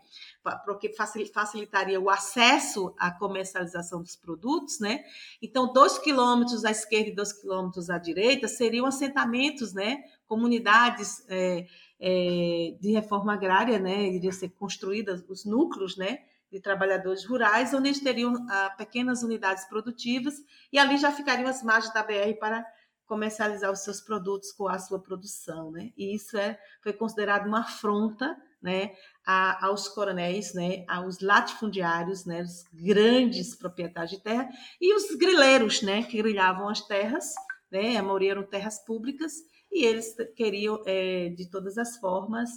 porque 0.57 0.95
facilitaria 1.33 2.01
o 2.01 2.09
acesso 2.11 2.95
à 2.99 3.11
comercialização 3.11 4.03
dos 4.03 4.17
produtos, 4.17 4.81
né? 4.81 5.05
Então, 5.43 5.73
dois 5.73 5.99
quilômetros 5.99 6.65
à 6.65 6.71
esquerda 6.71 7.11
e 7.11 7.15
dois 7.15 7.33
quilômetros 7.33 7.91
à 7.91 7.99
direita 7.99 8.49
seriam 8.49 8.87
assentamentos, 8.87 9.73
né? 9.73 10.03
Comunidades 10.27 11.25
é, 11.29 11.67
é, 12.01 12.77
de 12.81 12.93
reforma 12.93 13.35
agrária, 13.35 13.79
né? 13.79 14.07
Iriam 14.07 14.33
ser 14.33 14.51
construídas 14.51 15.25
os 15.29 15.45
núcleos, 15.45 15.97
né? 15.97 16.21
De 16.51 16.61
trabalhadores 16.61 17.25
rurais, 17.25 17.75
onde 17.75 17.89
eles 17.89 18.01
teriam 18.01 18.35
ah, 18.49 18.75
pequenas 18.77 19.23
unidades 19.23 19.67
produtivas 19.67 20.35
e 20.73 20.79
ali 20.79 20.97
já 20.97 21.13
ficariam 21.13 21.49
as 21.49 21.63
margens 21.63 21.93
da 21.93 22.03
BR 22.03 22.39
para 22.39 22.65
comercializar 23.07 23.73
os 23.73 23.81
seus 23.81 24.01
produtos 24.01 24.53
com 24.53 24.69
a 24.69 24.79
sua 24.79 24.99
produção, 24.99 25.71
né? 25.71 25.91
E 25.97 26.15
isso 26.15 26.37
é, 26.37 26.59
foi 26.83 26.93
considerado 26.93 27.47
uma 27.47 27.61
afronta 27.61 28.37
né, 28.61 28.93
a, 29.25 29.67
aos 29.67 29.89
coronéis, 29.89 30.55
né, 30.55 30.85
aos 30.89 31.21
latifundiários, 31.21 32.25
né, 32.25 32.43
os 32.43 32.65
grandes 32.73 33.55
proprietários 33.55 34.11
de 34.11 34.23
terra, 34.23 34.49
e 34.81 34.95
os 34.95 35.15
grileiros, 35.17 35.83
né, 35.83 36.03
que 36.03 36.19
grilhavam 36.19 36.69
as 36.69 36.81
terras, 36.83 37.33
né, 37.71 37.97
a 37.97 38.03
maioria 38.03 38.33
eram 38.33 38.43
terras 38.43 38.85
públicas, 38.85 39.33
e 39.71 39.85
eles 39.85 40.15
queriam, 40.35 40.83
é, 40.87 41.29
de 41.31 41.51
todas 41.51 41.77
as 41.79 41.97
formas, 41.99 42.51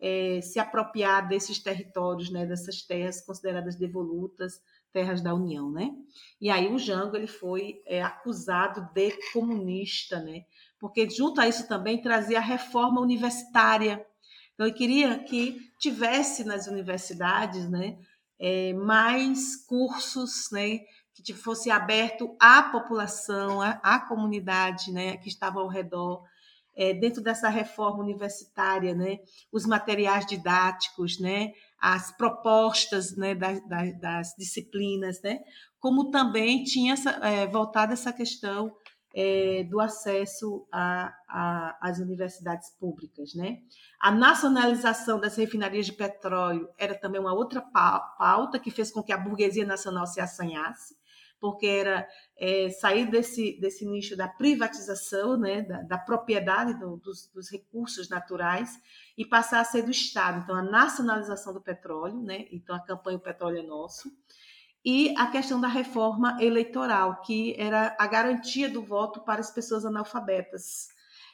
é, 0.00 0.40
se 0.40 0.58
apropriar 0.58 1.28
desses 1.28 1.58
territórios, 1.58 2.30
né, 2.30 2.46
dessas 2.46 2.82
terras 2.82 3.24
consideradas 3.24 3.76
devolutas, 3.76 4.60
terras 4.92 5.20
da 5.20 5.34
União, 5.34 5.70
né? 5.70 5.90
E 6.40 6.48
aí 6.48 6.72
o 6.72 6.78
Jango 6.78 7.16
ele 7.16 7.26
foi 7.26 7.82
é, 7.84 8.00
acusado 8.00 8.88
de 8.94 9.10
comunista, 9.32 10.20
né? 10.20 10.42
Porque 10.78 11.10
junto 11.10 11.40
a 11.40 11.48
isso 11.48 11.66
também 11.66 12.00
trazia 12.00 12.38
a 12.38 12.42
reforma 12.42 13.00
universitária, 13.00 14.06
então, 14.54 14.66
eu 14.66 14.74
queria 14.74 15.18
que 15.18 15.58
tivesse 15.78 16.44
nas 16.44 16.66
universidades 16.66 17.68
né, 17.68 17.98
é, 18.38 18.72
mais 18.72 19.56
cursos 19.66 20.48
né, 20.52 20.80
que 21.24 21.34
fosse 21.34 21.70
aberto 21.70 22.36
à 22.40 22.62
população, 22.62 23.60
à, 23.60 23.80
à 23.82 23.98
comunidade 23.98 24.92
né, 24.92 25.16
que 25.16 25.28
estava 25.28 25.60
ao 25.60 25.68
redor. 25.68 26.22
É, 26.76 26.92
dentro 26.92 27.22
dessa 27.22 27.48
reforma 27.48 28.02
universitária, 28.02 28.94
né, 28.94 29.18
os 29.52 29.64
materiais 29.64 30.26
didáticos, 30.26 31.20
né, 31.20 31.52
as 31.80 32.16
propostas 32.16 33.16
né, 33.16 33.34
das, 33.34 33.60
das, 33.68 34.00
das 34.00 34.34
disciplinas, 34.36 35.20
né, 35.22 35.38
como 35.78 36.10
também 36.10 36.64
tinha 36.64 36.94
essa, 36.94 37.10
é, 37.22 37.46
voltado 37.46 37.92
essa 37.92 38.12
questão 38.12 38.74
é, 39.14 39.62
do 39.64 39.80
acesso 39.80 40.66
às 41.80 41.98
universidades 41.98 42.70
públicas. 42.70 43.32
Né? 43.34 43.60
A 44.00 44.10
nacionalização 44.10 45.20
das 45.20 45.36
refinarias 45.36 45.86
de 45.86 45.92
petróleo 45.92 46.68
era 46.76 46.94
também 46.94 47.20
uma 47.20 47.32
outra 47.32 47.60
pauta 47.60 48.58
que 48.58 48.70
fez 48.70 48.90
com 48.90 49.02
que 49.02 49.12
a 49.12 49.16
burguesia 49.18 49.64
nacional 49.64 50.06
se 50.06 50.20
assanhasse, 50.20 50.96
porque 51.40 51.66
era 51.66 52.08
é, 52.38 52.70
sair 52.70 53.08
desse, 53.10 53.60
desse 53.60 53.86
nicho 53.86 54.16
da 54.16 54.26
privatização, 54.26 55.36
né, 55.36 55.62
da, 55.62 55.82
da 55.82 55.98
propriedade 55.98 56.78
do, 56.80 56.96
dos, 56.96 57.30
dos, 57.32 57.50
recursos 57.50 58.08
naturais 58.08 58.80
e 59.16 59.26
passar 59.26 59.60
a 59.60 59.64
ser 59.64 59.82
do 59.82 59.90
Estado. 59.90 60.42
Então, 60.42 60.56
a 60.56 60.62
nacionalização 60.62 61.52
do 61.52 61.60
petróleo, 61.60 62.20
né, 62.22 62.46
então 62.50 62.74
a 62.74 62.80
campanha 62.80 63.18
O 63.18 63.20
Petróleo 63.20 63.58
é 63.58 63.62
Nosso, 63.62 64.10
e 64.84 65.14
a 65.16 65.26
questão 65.28 65.60
da 65.60 65.68
reforma 65.68 66.36
eleitoral, 66.40 67.22
que 67.22 67.54
era 67.58 67.96
a 67.98 68.06
garantia 68.06 68.68
do 68.68 68.82
voto 68.82 69.20
para 69.20 69.40
as 69.40 69.50
pessoas 69.50 69.86
analfabetas. 69.86 70.88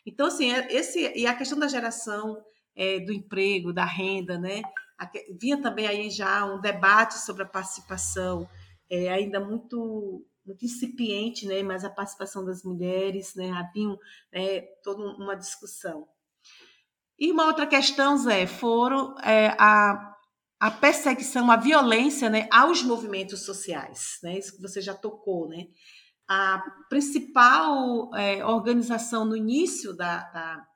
Então, 0.06 0.26
assim, 0.26 0.52
é, 0.52 0.72
esse, 0.72 1.12
e 1.16 1.26
a 1.26 1.34
questão 1.34 1.58
da 1.58 1.66
geração 1.66 2.42
é, 2.76 3.00
do 3.00 3.12
emprego, 3.12 3.72
da 3.72 3.84
renda, 3.84 4.38
né? 4.38 4.62
Vinha 5.38 5.60
também 5.60 5.86
aí 5.86 6.10
já 6.10 6.44
um 6.44 6.60
debate 6.60 7.18
sobre 7.18 7.42
a 7.42 7.46
participação, 7.46 8.48
é, 8.88 9.08
ainda 9.08 9.40
muito 9.40 10.24
muito 10.46 10.64
incipiente, 10.64 11.46
né? 11.46 11.62
Mas 11.62 11.84
a 11.84 11.90
participação 11.90 12.44
das 12.44 12.62
mulheres, 12.62 13.34
né? 13.34 13.50
Havia 13.52 13.96
né, 14.32 14.60
toda 14.82 15.02
uma 15.02 15.34
discussão. 15.34 16.08
E 17.18 17.30
uma 17.30 17.46
outra 17.46 17.66
questão, 17.66 18.16
Zé, 18.16 18.46
foram 18.46 19.14
é, 19.18 19.54
a 19.58 20.09
a 20.60 20.70
perseguição, 20.70 21.50
a 21.50 21.56
violência 21.56 22.28
né, 22.28 22.46
aos 22.52 22.82
movimentos 22.82 23.46
sociais, 23.46 24.18
né, 24.22 24.38
isso 24.38 24.54
que 24.54 24.60
você 24.60 24.82
já 24.82 24.94
tocou. 24.94 25.48
Né? 25.48 25.68
A 26.28 26.62
principal 26.90 28.14
é, 28.14 28.44
organização 28.44 29.24
no 29.24 29.34
início 29.34 29.96
da, 29.96 30.18
da, 30.30 30.66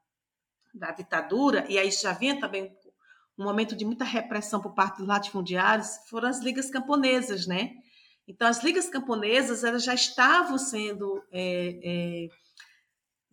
da, 0.73 0.91
ditadura, 0.93 1.67
e 1.69 1.79
aí 1.79 1.91
já 1.91 2.15
vinha 2.15 2.41
também 2.41 2.75
um 3.37 3.45
momento 3.45 3.77
de 3.77 3.85
muita 3.85 4.05
repressão 4.05 4.59
por 4.63 4.75
parte 4.75 4.99
dos 4.99 5.07
latifundiários, 5.07 5.99
foram 6.09 6.29
as 6.29 6.41
ligas 6.41 6.71
camponesas. 6.71 7.47
Né? 7.47 7.73
Então, 8.27 8.49
as 8.49 8.65
ligas 8.65 8.89
camponesas 8.89 9.65
elas 9.65 9.85
já 9.85 9.93
estavam 9.93 10.57
sendo. 10.57 11.23
É, 11.31 11.79
é, 11.85 12.29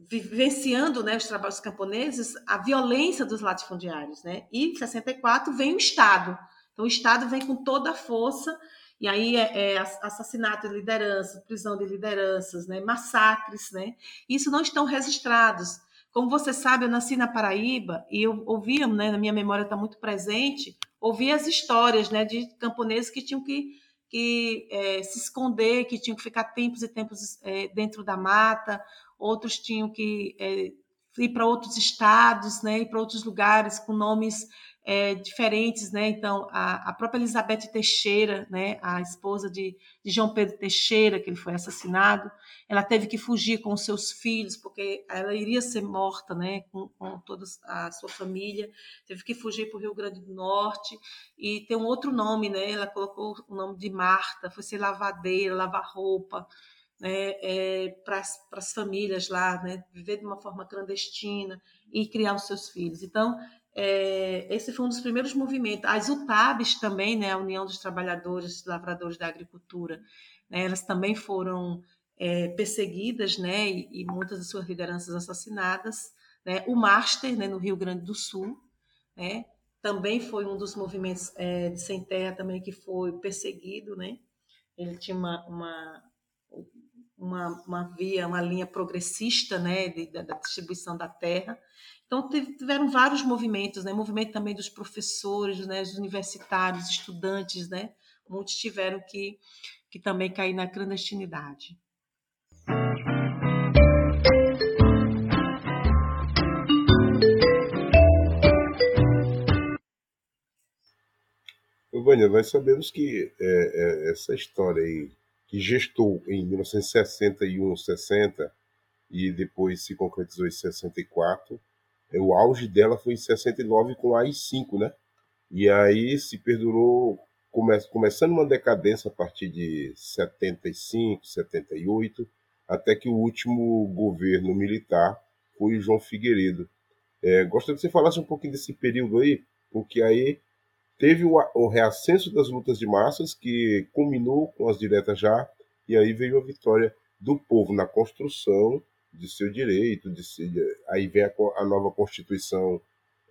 vivenciando 0.10 1.04
né, 1.04 1.18
os 1.18 1.28
trabalhos 1.28 1.60
camponeses 1.60 2.34
a 2.48 2.58
violência 2.58 3.26
dos 3.26 3.42
latifundiários. 3.42 4.24
Né? 4.24 4.48
E 4.52 4.72
em 4.72 4.76
64 4.76 5.54
vem 5.54 5.74
o 5.74 5.78
Estado. 5.78 6.38
Então, 6.74 6.86
o 6.86 6.88
Estado 6.88 7.28
vem 7.28 7.46
com 7.46 7.64
toda 7.64 7.92
a 7.92 7.96
força, 7.96 8.58
e 9.00 9.08
aí 9.08 9.36
é, 9.36 9.74
é 9.74 9.78
assassinato 9.78 10.70
de 10.70 10.76
liderança, 10.76 11.44
prisão 11.48 11.76
de 11.76 11.86
lideranças, 11.86 12.68
né, 12.68 12.80
massacres. 12.80 13.72
Né? 13.72 13.96
Isso 14.30 14.52
não 14.52 14.62
estão 14.62 14.86
registrados. 14.86 15.80
Como 16.12 16.30
você 16.30 16.54
sabe, 16.54 16.86
eu 16.86 16.90
nasci 16.90 17.16
na 17.16 17.28
Paraíba 17.28 18.06
e 18.12 18.24
eu 18.24 18.44
ouvia, 18.46 18.86
né, 18.86 19.12
na 19.12 19.18
minha 19.18 19.34
memória 19.34 19.64
está 19.64 19.76
muito 19.76 19.98
presente, 19.98 20.78
ouvia 21.00 21.36
as 21.36 21.48
histórias 21.48 22.10
né, 22.10 22.24
de 22.26 22.48
camponeses 22.60 23.10
que 23.10 23.22
tinham 23.22 23.44
que, 23.44 23.81
que 24.12 24.68
é, 24.70 25.02
se 25.04 25.18
esconder, 25.18 25.86
que 25.86 25.98
tinham 25.98 26.18
que 26.18 26.22
ficar 26.22 26.44
tempos 26.44 26.84
e 26.84 26.88
tempos 26.90 27.40
é, 27.42 27.70
dentro 27.70 28.04
da 28.04 28.18
mata, 28.18 28.84
outros 29.18 29.58
tinham 29.58 29.90
que 29.90 30.36
é, 30.38 30.74
ir 31.18 31.30
para 31.30 31.46
outros 31.46 31.78
estados, 31.78 32.62
né, 32.62 32.80
ir 32.80 32.90
para 32.90 33.00
outros 33.00 33.24
lugares 33.24 33.80
com 33.80 33.94
nomes 33.94 34.50
é, 34.84 35.14
diferentes, 35.14 35.92
né? 35.92 36.10
Então, 36.10 36.48
a, 36.52 36.90
a, 36.90 36.94
própria 36.94 37.20
Elizabeth 37.20 37.72
Teixeira, 37.72 38.48
né, 38.50 38.80
a 38.82 39.00
esposa 39.00 39.50
de, 39.50 39.78
de, 40.04 40.12
João 40.12 40.34
Pedro 40.34 40.58
Teixeira, 40.58 41.20
que 41.20 41.30
ele 41.30 41.38
foi 41.38 41.54
assassinado, 41.54 42.32
ela 42.68 42.84
teve 42.84 43.06
que 43.06 43.18
fugir 43.18 43.60
com 43.60 43.74
os 43.74 43.86
seus 43.86 44.12
filhos, 44.12 44.58
porque 44.58 45.06
ela 45.08 45.36
iria 45.36 45.62
ser 45.62 45.82
morta, 45.82 46.34
né, 46.34 46.62
com, 46.72 46.88
com 46.98 47.20
toda 47.20 47.46
a 47.64 47.92
sua 47.92 48.10
família, 48.10 48.72
teve 49.06 49.24
que 49.24 49.36
fugir 49.36 49.70
para 49.70 49.78
o 49.78 49.82
Rio 49.82 49.94
Grande 49.94 50.20
do 50.20 50.34
Norte, 50.34 50.98
e 51.38 51.62
tem 51.68 51.78
um 51.78 51.86
outro 51.86 52.12
nome, 52.12 52.50
né, 52.50 52.72
ela 52.72 52.88
colocou 52.88 53.36
o 53.48 53.56
nome 53.56 53.78
de 53.78 53.90
Marta, 53.90 54.50
foi 54.50 54.64
ser 54.64 54.80
lavadeira, 54.80 55.54
lavar 55.54 55.92
roupa, 55.94 56.48
né, 57.00 57.34
é, 57.42 57.90
para 58.04 58.20
as 58.54 58.74
famílias 58.74 59.30
lá, 59.30 59.62
né, 59.62 59.84
viver 59.94 60.18
de 60.18 60.26
uma 60.26 60.42
forma 60.42 60.66
clandestina 60.66 61.62
e 61.92 62.08
criar 62.08 62.36
os 62.36 62.48
seus 62.48 62.70
filhos. 62.70 63.04
Então, 63.04 63.38
é, 63.76 64.54
esse 64.54 64.74
foi 64.74 64.86
um 64.86 64.90
dos 64.90 65.00
primeiros 65.00 65.34
movimentos. 65.34 65.90
As 65.90 66.10
UTABs 66.10 66.80
também, 66.80 67.18
né, 67.18 67.32
a 67.32 67.38
União 67.38 67.66
dos 67.66 67.80
Trabalhadores 67.80 68.66
Lavradores 68.66 69.18
da 69.18 69.28
Agricultura, 69.28 70.02
né, 70.50 70.66
elas 70.66 70.82
também 70.82 71.16
foram 71.16 71.82
é, 72.18 72.50
perseguidas, 72.50 73.38
né, 73.38 73.70
e, 73.70 74.02
e, 74.02 74.06
muitas 74.06 74.40
de 74.40 74.46
suas 74.46 74.68
lideranças 74.68 75.16
assassinadas. 75.16 76.12
Né. 76.46 76.64
O 76.68 76.76
Master, 76.76 77.36
né, 77.38 77.48
no 77.48 77.58
Rio 77.58 77.78
Grande 77.78 78.04
do 78.04 78.14
Sul, 78.14 78.58
né, 79.16 79.46
também 79.82 80.20
foi 80.20 80.46
um 80.46 80.58
dos 80.58 80.76
movimentos 80.76 81.32
é, 81.36 81.70
de 81.70 81.82
sem 81.82 82.04
terra 82.04 82.36
também 82.36 82.62
que 82.62 82.72
foi 82.72 83.14
perseguido, 83.20 83.96
né. 83.96 84.20
Ele 84.78 84.98
tinha 84.98 85.16
uma, 85.16 85.46
uma 85.48 86.04
uma, 87.22 87.64
uma 87.68 87.84
via, 87.96 88.28
uma 88.28 88.42
linha 88.42 88.66
progressista 88.66 89.60
né, 89.60 89.88
de, 89.90 90.08
da, 90.08 90.24
distribuição 90.24 90.98
da 90.98 91.08
terra. 91.08 91.58
Então, 92.14 92.28
tiveram 92.28 92.92
vários 92.92 93.24
movimentos, 93.24 93.86
né, 93.86 93.94
movimento 93.94 94.34
também 94.34 94.54
dos 94.54 94.68
professores, 94.68 95.66
né, 95.66 95.80
dos 95.82 95.98
universitários, 95.98 96.90
estudantes, 96.90 97.70
né, 97.70 97.94
muitos 98.30 98.54
tiveram 98.56 99.02
que, 99.08 99.40
que 99.90 99.98
também 99.98 100.30
cair 100.30 100.54
na 100.54 100.68
clandestinidade. 100.68 101.80
Vânia, 111.94 112.28
nós 112.28 112.50
sabemos 112.50 112.92
que 112.92 113.32
é, 113.40 114.08
é, 114.08 114.12
essa 114.12 114.36
história 114.36 114.84
aí 114.84 115.10
que 115.48 115.62
gestou 115.62 116.22
em 116.28 116.46
1961, 116.46 117.74
60 117.78 118.54
e 119.10 119.32
depois 119.32 119.86
se 119.86 119.96
concretizou 119.96 120.46
em 120.46 120.52
64. 120.52 121.58
É, 122.12 122.20
o 122.20 122.34
auge 122.34 122.68
dela 122.68 122.98
foi 122.98 123.14
em 123.14 123.18
69 123.18 123.96
com 123.96 124.16
a 124.16 124.22
AI-5, 124.22 124.80
né? 124.80 124.94
E 125.50 125.70
aí 125.70 126.18
se 126.18 126.38
perdurou, 126.38 127.20
come, 127.52 127.80
começando 127.90 128.32
uma 128.32 128.46
decadência 128.46 129.10
a 129.10 129.14
partir 129.14 129.50
de 129.50 129.94
75, 129.96 131.26
78, 131.26 132.28
até 132.68 132.96
que 132.96 133.10
o 133.10 133.16
último 133.16 133.88
governo 133.94 134.54
militar 134.56 135.20
foi 135.58 135.80
João 135.80 136.00
Figueiredo. 136.00 136.70
É, 137.22 137.44
gostaria 137.44 137.76
que 137.76 137.82
você 137.82 137.90
falasse 137.90 138.20
um 138.20 138.24
pouquinho 138.24 138.54
desse 138.54 138.74
período 138.74 139.20
aí, 139.20 139.44
porque 139.72 140.02
aí 140.02 140.40
Teve 141.02 141.26
o, 141.26 141.34
o 141.56 141.68
das 141.68 142.50
lutas 142.50 142.78
de 142.78 142.86
massas, 142.86 143.34
que 143.34 143.88
culminou 143.92 144.50
com 144.50 144.70
as 144.70 144.78
diretas 144.78 145.18
já, 145.18 145.50
e 145.88 145.98
aí 145.98 146.14
veio 146.14 146.38
a 146.38 146.46
vitória 146.46 146.94
do 147.20 147.40
povo 147.40 147.74
na 147.74 147.88
construção 147.88 148.80
de 149.14 149.30
seu 149.30 149.52
direito, 149.52 150.10
de 150.10 150.24
ser, 150.24 150.50
aí 150.90 151.08
vem 151.08 151.24
a, 151.24 151.32
a 151.58 151.66
nova 151.66 151.92
Constituição 151.92 152.82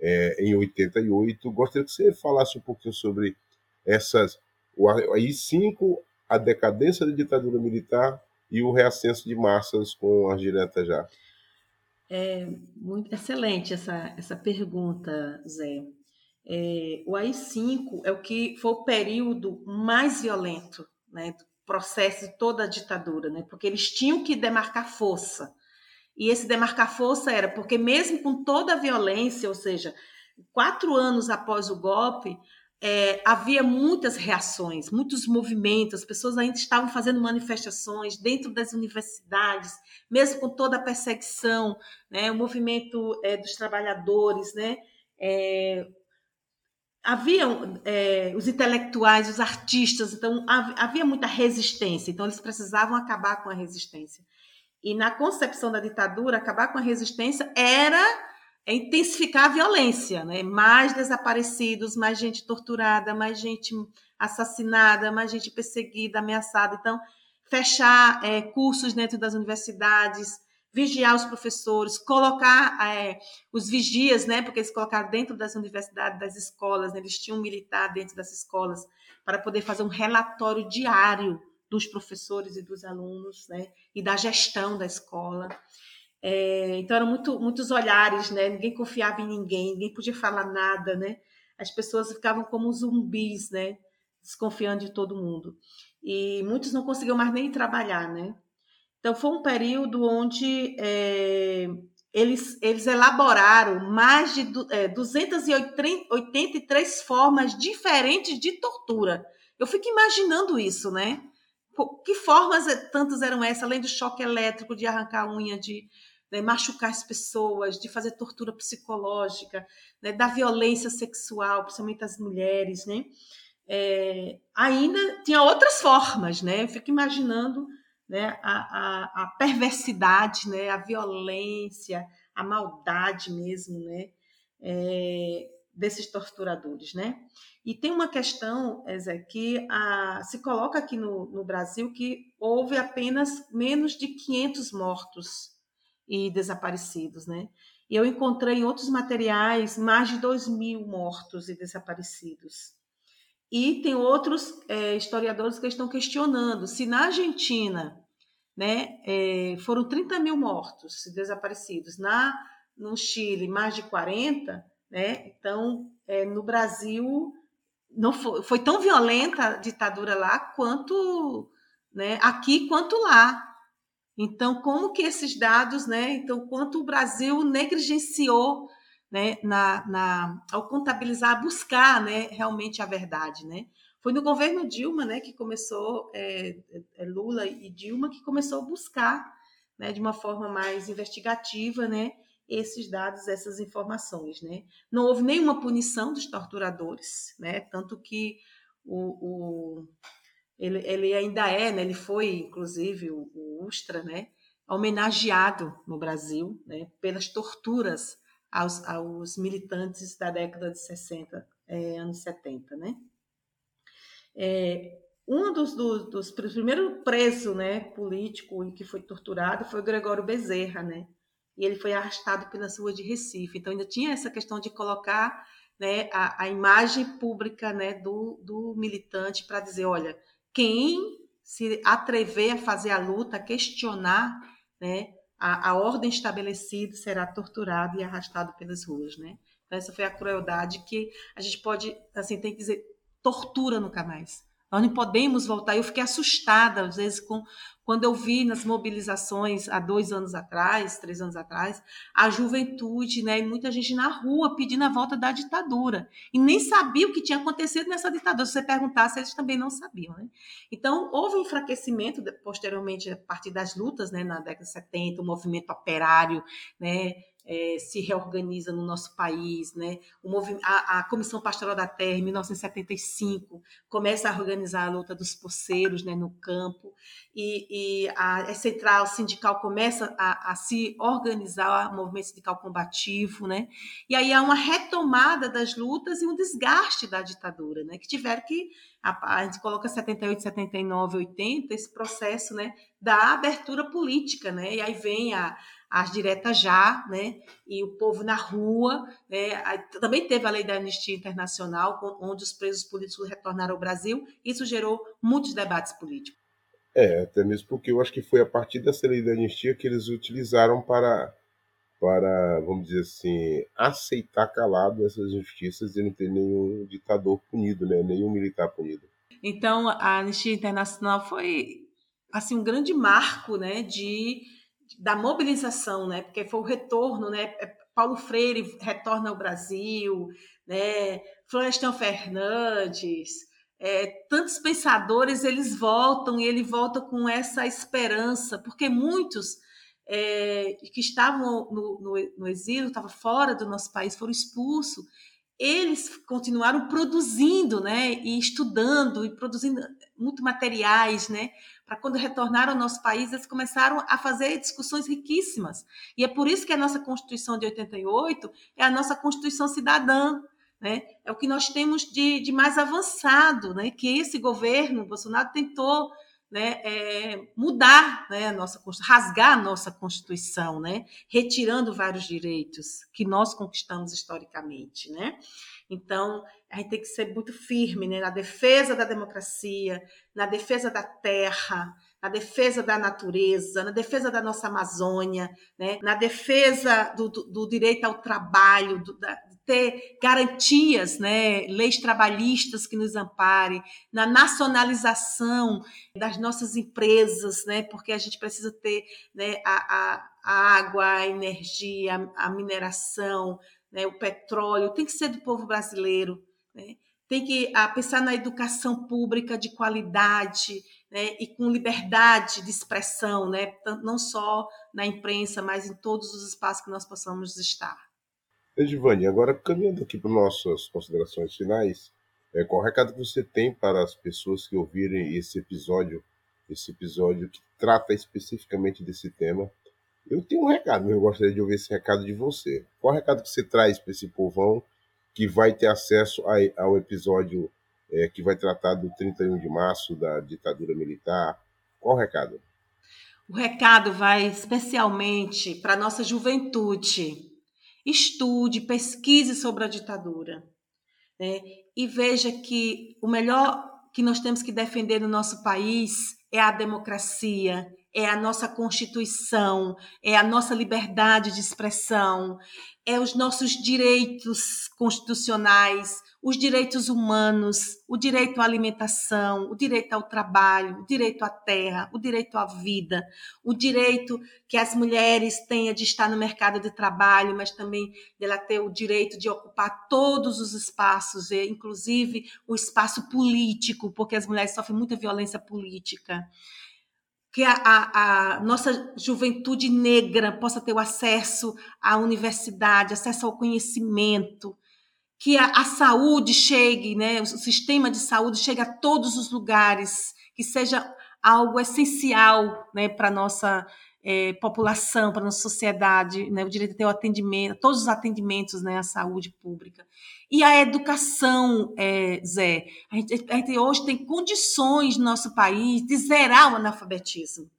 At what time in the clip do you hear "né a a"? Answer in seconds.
128.08-129.22, 225.78-226.48, 234.80-235.74, 399.32-400.76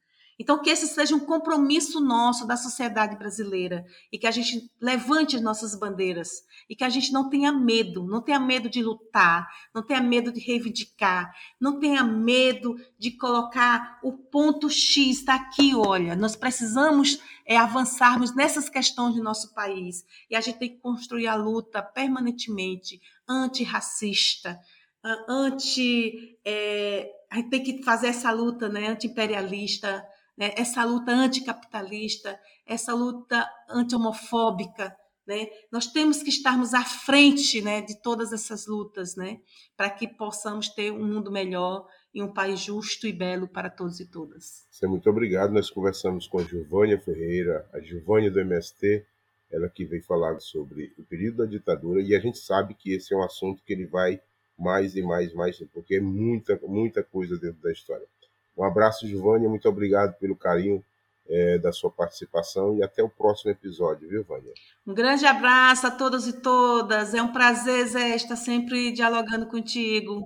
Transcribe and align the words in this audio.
Então, 0.42 0.60
que 0.60 0.72
esse 0.72 0.88
seja 0.88 1.16
um 1.16 1.20
compromisso 1.20 2.02
nosso 2.02 2.48
da 2.48 2.58
sociedade 2.58 3.16
brasileira 3.16 3.86
e 4.12 4.18
que 4.18 4.26
a 4.26 4.32
gente 4.32 4.72
levante 4.82 5.36
as 5.36 5.42
nossas 5.44 5.76
bandeiras 5.78 6.42
e 6.68 6.76
que 6.76 6.84
a 6.84 6.90
gente 6.90 7.14
não 7.14 7.30
tenha 7.30 7.52
medo, 7.52 8.04
não 8.08 8.24
tenha 8.24 8.40
medo 8.40 8.68
de 8.68 8.82
lutar, 8.82 9.48
não 9.72 9.84
tenha 9.84 10.02
medo 10.02 10.32
de 10.32 10.40
reivindicar, 10.40 11.32
não 11.60 11.80
tenha 11.80 12.04
medo 12.04 12.76
de 12.98 13.12
colocar 13.12 14.00
o 14.02 14.14
ponto 14.14 14.68
X, 14.68 15.20
está 15.20 15.36
aqui, 15.36 15.76
olha, 15.76 16.16
nós 16.16 16.36
precisamos 16.36 17.22
é, 17.46 17.56
avançarmos 17.56 18.36
nessas 18.36 18.68
questões 18.68 19.14
do 19.14 19.22
nosso 19.22 19.54
país 19.54 20.04
e 20.28 20.36
a 20.36 20.42
gente 20.42 20.58
tem 20.58 20.70
que 20.70 20.80
construir 20.80 21.28
a 21.28 21.36
luta 21.36 21.84
permanentemente 21.84 23.00
antirracista, 23.30 24.60
anti. 25.30 26.40
É, 26.44 27.12
a 27.30 27.36
gente 27.36 27.50
tem 27.52 27.64
que 27.64 27.84
fazer 27.84 28.08
essa 28.08 28.32
luta 28.32 28.68
né, 28.68 28.88
anti-imperialista, 28.88 30.04
né, 30.42 30.56
essa 30.58 30.84
luta 30.84 31.12
anticapitalista, 31.12 32.40
essa 32.66 32.96
luta 32.96 33.48
anti-homofóbica. 33.70 34.92
Né? 35.28 35.48
Nós 35.72 35.86
temos 35.86 36.24
que 36.24 36.32
estarmos 36.32 36.74
à 36.74 36.84
frente 36.84 37.62
né, 37.62 37.80
de 37.80 38.02
todas 38.02 38.34
essas 38.34 38.66
lutas 38.66 39.16
né, 39.16 39.40
para 39.78 39.88
que 39.92 40.08
possamos 40.08 40.68
ter 40.70 40.92
um 40.92 41.06
mundo 41.06 41.32
melhor 41.32 41.88
e 42.12 42.24
um 42.24 42.34
país 42.34 42.60
justo 42.60 43.06
e 43.06 43.14
belo 43.14 43.48
para 43.48 43.70
todos 43.70 44.00
e 44.00 44.10
todas. 44.10 44.66
Você 44.72 44.88
muito 44.88 45.08
obrigado. 45.08 45.54
Nós 45.54 45.70
conversamos 45.70 46.26
com 46.26 46.40
a 46.40 46.44
Giovânia 46.44 47.00
Ferreira, 47.00 47.70
a 47.72 47.80
Giovânia 47.80 48.32
do 48.32 48.40
MST, 48.40 49.06
ela 49.52 49.70
que 49.70 49.86
veio 49.86 50.04
falar 50.06 50.40
sobre 50.40 50.92
o 50.98 51.04
período 51.04 51.38
da 51.38 51.46
ditadura 51.46 52.02
e 52.02 52.16
a 52.16 52.20
gente 52.20 52.40
sabe 52.40 52.74
que 52.74 52.94
esse 52.96 53.14
é 53.14 53.18
um 53.18 53.24
assunto 53.24 53.62
que 53.64 53.74
ele 53.74 53.86
vai 53.86 54.20
mais 54.58 54.96
e 54.96 55.04
mais, 55.04 55.36
mais, 55.36 55.60
porque 55.72 55.98
é 55.98 56.02
muita, 56.02 56.60
muita 56.64 57.04
coisa 57.04 57.38
dentro 57.38 57.62
da 57.62 57.72
história. 57.72 58.08
Um 58.58 58.64
abraço, 58.64 59.08
Giovanni, 59.08 59.48
muito 59.48 59.68
obrigado 59.68 60.14
pelo 60.18 60.36
carinho 60.36 60.84
é, 61.30 61.58
da 61.58 61.72
sua 61.72 61.90
participação 61.90 62.76
e 62.78 62.84
até 62.84 63.02
o 63.02 63.10
próximo 63.10 63.52
episódio, 63.52 64.08
viu, 64.08 64.24
Vânia? 64.24 64.52
Um 64.86 64.94
grande 64.94 65.26
abraço 65.26 65.88
a 65.88 65.92
todos 65.92 66.28
e 66.28 66.34
todas. 66.34 67.14
É 67.14 67.22
um 67.22 67.32
prazer, 67.32 67.88
Zé, 67.88 68.16
estar 68.16 68.36
sempre 68.36 68.92
dialogando 68.92 69.48
contigo. 69.48 70.26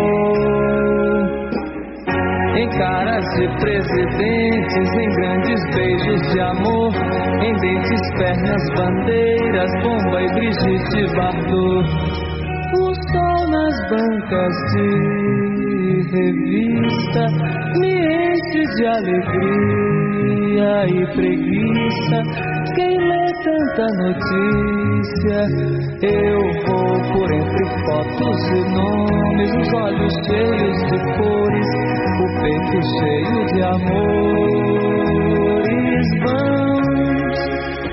em 2.61 2.69
caras 2.77 3.25
de 3.35 3.47
presidentes, 3.59 4.89
em 4.93 5.09
grandes 5.15 5.59
beijos 5.73 6.21
de 6.31 6.39
amor, 6.41 6.93
em 7.41 7.53
dentes, 7.59 8.01
pernas, 8.17 8.63
bandeiras, 8.75 9.71
bomba 9.81 10.21
e 10.21 10.27
Brigitte 10.35 11.15
Bardot. 11.15 12.31
Sol 13.11 13.41
nas 13.49 13.75
bancas 13.89 14.55
de 14.73 14.87
revista 16.11 17.23
me 17.79 17.93
enche 17.97 18.61
de 18.75 18.83
alegria 18.85 20.71
e 20.87 20.99
preguiça 21.15 22.17
quem 22.75 22.93
lê 22.97 23.25
tanta 23.43 23.85
notícia. 24.03 25.39
Eu 26.03 26.39
vou 26.67 26.93
por 27.11 27.29
entre 27.31 27.65
fotos 27.85 28.39
e 28.49 28.61
nomes, 28.75 29.51
os 29.55 29.69
olhos 29.73 30.13
cheios 30.27 30.77
de 30.89 30.97
cores, 31.17 31.69
o 32.21 32.27
peito 32.41 32.77
cheio 32.99 33.39
de 33.47 33.59
amores. 33.63 34.91
Vamos, 36.23 37.39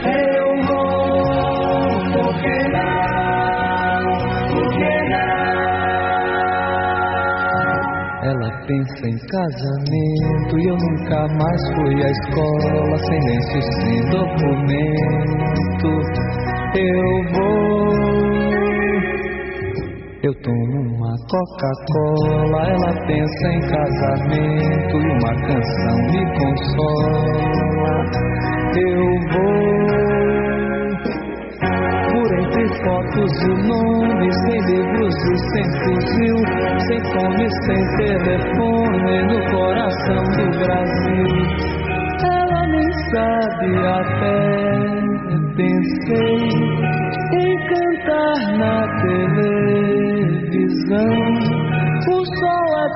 eu 0.04 0.48
vou, 0.66 1.98
porque 2.12 2.54
não, 2.74 4.02
porque 4.52 4.92
não. 5.10 5.38
Ela 8.24 8.50
pensa 8.66 9.04
em 9.06 9.18
casamento 9.28 10.52
e 10.58 10.60
eu 10.68 10.76
nunca 10.76 11.20
mais 11.38 11.62
fui 11.74 11.96
à 12.02 12.10
escola, 12.10 12.96
sem 12.98 13.18
lenço, 13.20 13.58
sem 13.80 14.00
documento. 14.10 15.90
Eu 16.74 17.10
vou. 17.32 17.58
Eu 20.20 20.34
tomo 20.42 20.87
Coca-Cola, 21.28 22.62
ela 22.70 22.92
pensa 23.06 23.48
em 23.48 23.60
casamento 23.60 24.96
e 24.96 25.06
uma 25.12 25.34
canção 25.46 25.96
me 26.08 26.24
consola. 26.38 27.20
Eu 28.74 29.04
vou 29.28 29.68
por 32.08 32.28
entre 32.32 32.66
fotos 32.82 33.32
e 33.42 33.52
nomes, 33.68 34.34
sem 34.46 34.58
livros 34.72 35.14
e 35.14 35.36
sem 35.50 35.66
fuzil, 35.84 36.38
sem 36.86 37.00
fome, 37.12 37.46
sem 37.66 37.80
telefone, 37.98 39.16
no 39.24 39.38
coração 39.50 40.22
do 40.32 40.44
Brasil. 40.64 41.28
Ela 42.24 42.62
nem 42.68 42.88
sabe 43.12 43.68
até, 43.86 44.40
pensei 45.56 46.40
em 47.34 47.52
cantar 47.68 48.38
na 48.56 48.74
televisão. 49.02 49.57